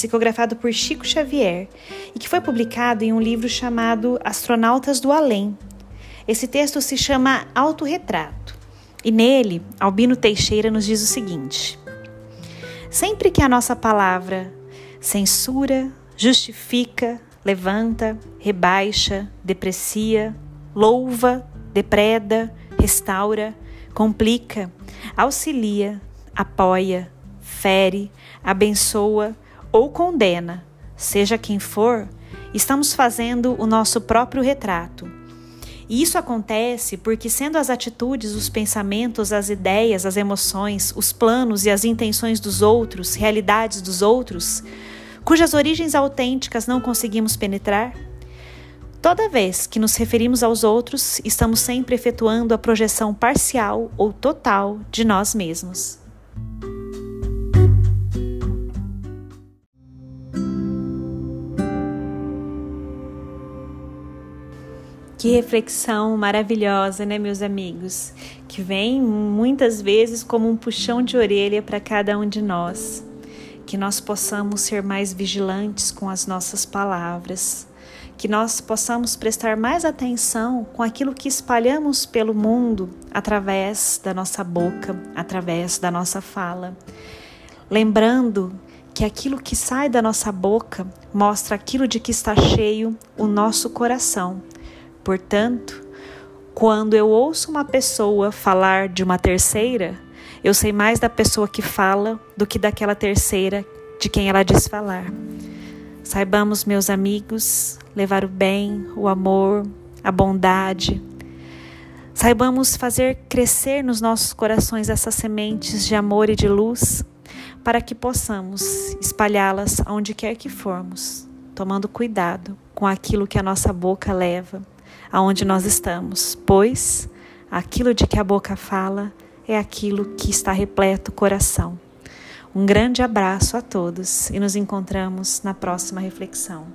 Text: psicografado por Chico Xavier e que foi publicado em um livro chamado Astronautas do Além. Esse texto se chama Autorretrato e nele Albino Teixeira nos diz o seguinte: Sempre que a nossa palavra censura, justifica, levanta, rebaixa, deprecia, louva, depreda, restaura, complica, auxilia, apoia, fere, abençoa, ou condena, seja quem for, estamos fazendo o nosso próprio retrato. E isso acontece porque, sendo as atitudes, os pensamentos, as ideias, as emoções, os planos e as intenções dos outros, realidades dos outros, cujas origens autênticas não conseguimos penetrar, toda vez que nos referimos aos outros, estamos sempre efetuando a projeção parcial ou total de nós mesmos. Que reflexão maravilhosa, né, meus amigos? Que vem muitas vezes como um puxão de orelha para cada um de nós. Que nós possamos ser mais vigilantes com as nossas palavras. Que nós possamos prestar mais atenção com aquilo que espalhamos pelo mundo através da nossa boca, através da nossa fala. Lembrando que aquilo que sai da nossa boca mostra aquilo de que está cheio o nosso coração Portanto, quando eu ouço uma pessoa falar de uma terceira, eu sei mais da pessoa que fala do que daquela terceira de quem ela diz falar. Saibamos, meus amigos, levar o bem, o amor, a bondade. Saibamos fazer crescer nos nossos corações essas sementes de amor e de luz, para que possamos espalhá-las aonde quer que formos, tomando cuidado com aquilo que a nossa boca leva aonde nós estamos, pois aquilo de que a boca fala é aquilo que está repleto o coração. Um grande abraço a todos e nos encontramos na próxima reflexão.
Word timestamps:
psicografado 0.00 0.56
por 0.56 0.72
Chico 0.72 1.06
Xavier 1.06 1.68
e 2.14 2.18
que 2.18 2.28
foi 2.28 2.40
publicado 2.40 3.04
em 3.04 3.12
um 3.12 3.20
livro 3.20 3.50
chamado 3.50 4.18
Astronautas 4.24 4.98
do 4.98 5.12
Além. 5.12 5.56
Esse 6.26 6.48
texto 6.48 6.80
se 6.80 6.96
chama 6.96 7.46
Autorretrato 7.54 8.56
e 9.04 9.12
nele 9.12 9.60
Albino 9.78 10.16
Teixeira 10.16 10.70
nos 10.70 10.86
diz 10.86 11.02
o 11.02 11.06
seguinte: 11.06 11.78
Sempre 12.90 13.30
que 13.30 13.42
a 13.42 13.48
nossa 13.48 13.76
palavra 13.76 14.50
censura, 14.98 15.90
justifica, 16.16 17.20
levanta, 17.44 18.18
rebaixa, 18.38 19.30
deprecia, 19.44 20.34
louva, 20.74 21.46
depreda, 21.74 22.50
restaura, 22.78 23.54
complica, 23.92 24.72
auxilia, 25.14 26.00
apoia, 26.34 27.12
fere, 27.40 28.10
abençoa, 28.42 29.36
ou 29.72 29.90
condena, 29.90 30.64
seja 30.96 31.38
quem 31.38 31.58
for, 31.58 32.08
estamos 32.52 32.92
fazendo 32.94 33.54
o 33.58 33.66
nosso 33.66 34.00
próprio 34.00 34.42
retrato. 34.42 35.10
E 35.88 36.02
isso 36.02 36.16
acontece 36.16 36.96
porque, 36.96 37.28
sendo 37.28 37.58
as 37.58 37.68
atitudes, 37.68 38.32
os 38.32 38.48
pensamentos, 38.48 39.32
as 39.32 39.50
ideias, 39.50 40.06
as 40.06 40.16
emoções, 40.16 40.92
os 40.94 41.12
planos 41.12 41.64
e 41.66 41.70
as 41.70 41.84
intenções 41.84 42.38
dos 42.38 42.62
outros, 42.62 43.16
realidades 43.16 43.82
dos 43.82 44.00
outros, 44.00 44.62
cujas 45.24 45.52
origens 45.52 45.96
autênticas 45.96 46.68
não 46.68 46.80
conseguimos 46.80 47.36
penetrar, 47.36 47.92
toda 49.02 49.28
vez 49.28 49.66
que 49.66 49.80
nos 49.80 49.96
referimos 49.96 50.44
aos 50.44 50.62
outros, 50.62 51.20
estamos 51.24 51.58
sempre 51.58 51.96
efetuando 51.96 52.54
a 52.54 52.58
projeção 52.58 53.12
parcial 53.12 53.90
ou 53.96 54.12
total 54.12 54.78
de 54.92 55.04
nós 55.04 55.34
mesmos. 55.34 55.98
Que 65.20 65.32
reflexão 65.32 66.16
maravilhosa, 66.16 67.04
né, 67.04 67.18
meus 67.18 67.42
amigos? 67.42 68.10
Que 68.48 68.62
vem 68.62 69.02
muitas 69.02 69.82
vezes 69.82 70.22
como 70.22 70.48
um 70.48 70.56
puxão 70.56 71.02
de 71.02 71.14
orelha 71.14 71.60
para 71.60 71.78
cada 71.78 72.18
um 72.18 72.26
de 72.26 72.40
nós. 72.40 73.04
Que 73.66 73.76
nós 73.76 74.00
possamos 74.00 74.62
ser 74.62 74.82
mais 74.82 75.12
vigilantes 75.12 75.90
com 75.90 76.08
as 76.08 76.26
nossas 76.26 76.64
palavras. 76.64 77.68
Que 78.16 78.28
nós 78.28 78.62
possamos 78.62 79.14
prestar 79.14 79.58
mais 79.58 79.84
atenção 79.84 80.66
com 80.72 80.82
aquilo 80.82 81.12
que 81.12 81.28
espalhamos 81.28 82.06
pelo 82.06 82.32
mundo 82.32 82.88
através 83.12 84.00
da 84.02 84.14
nossa 84.14 84.42
boca, 84.42 84.98
através 85.14 85.76
da 85.76 85.90
nossa 85.90 86.22
fala. 86.22 86.74
Lembrando 87.70 88.58
que 88.94 89.04
aquilo 89.04 89.36
que 89.36 89.54
sai 89.54 89.90
da 89.90 90.00
nossa 90.00 90.32
boca 90.32 90.86
mostra 91.12 91.56
aquilo 91.56 91.86
de 91.86 92.00
que 92.00 92.10
está 92.10 92.34
cheio 92.34 92.96
o 93.18 93.26
nosso 93.26 93.68
coração 93.68 94.40
Portanto, 95.02 95.82
quando 96.54 96.94
eu 96.94 97.08
ouço 97.08 97.50
uma 97.50 97.64
pessoa 97.64 98.30
falar 98.30 98.88
de 98.88 99.02
uma 99.02 99.18
terceira, 99.18 99.98
eu 100.44 100.52
sei 100.52 100.72
mais 100.72 100.98
da 100.98 101.08
pessoa 101.08 101.48
que 101.48 101.62
fala 101.62 102.20
do 102.36 102.46
que 102.46 102.58
daquela 102.58 102.94
terceira 102.94 103.64
de 103.98 104.08
quem 104.08 104.28
ela 104.28 104.42
diz 104.42 104.68
falar. 104.68 105.06
Saibamos, 106.04 106.64
meus 106.64 106.90
amigos, 106.90 107.78
levar 107.96 108.24
o 108.24 108.28
bem, 108.28 108.86
o 108.94 109.08
amor, 109.08 109.66
a 110.04 110.12
bondade. 110.12 111.02
Saibamos 112.12 112.76
fazer 112.76 113.18
crescer 113.28 113.82
nos 113.82 114.00
nossos 114.00 114.34
corações 114.34 114.90
essas 114.90 115.14
sementes 115.14 115.86
de 115.86 115.94
amor 115.94 116.28
e 116.28 116.36
de 116.36 116.48
luz, 116.48 117.02
para 117.64 117.80
que 117.80 117.94
possamos 117.94 118.94
espalhá-las 119.00 119.80
aonde 119.86 120.14
quer 120.14 120.34
que 120.36 120.50
formos, 120.50 121.26
tomando 121.54 121.88
cuidado 121.88 122.56
com 122.74 122.86
aquilo 122.86 123.26
que 123.26 123.38
a 123.38 123.42
nossa 123.42 123.72
boca 123.72 124.12
leva 124.12 124.60
aonde 125.10 125.44
nós 125.44 125.64
estamos, 125.64 126.34
pois 126.34 127.08
aquilo 127.50 127.94
de 127.94 128.06
que 128.06 128.18
a 128.18 128.24
boca 128.24 128.56
fala 128.56 129.12
é 129.46 129.58
aquilo 129.58 130.14
que 130.16 130.30
está 130.30 130.52
repleto 130.52 131.10
o 131.10 131.14
coração. 131.14 131.78
Um 132.54 132.66
grande 132.66 133.02
abraço 133.02 133.56
a 133.56 133.62
todos 133.62 134.30
e 134.30 134.40
nos 134.40 134.56
encontramos 134.56 135.42
na 135.42 135.54
próxima 135.54 136.00
reflexão. 136.00 136.66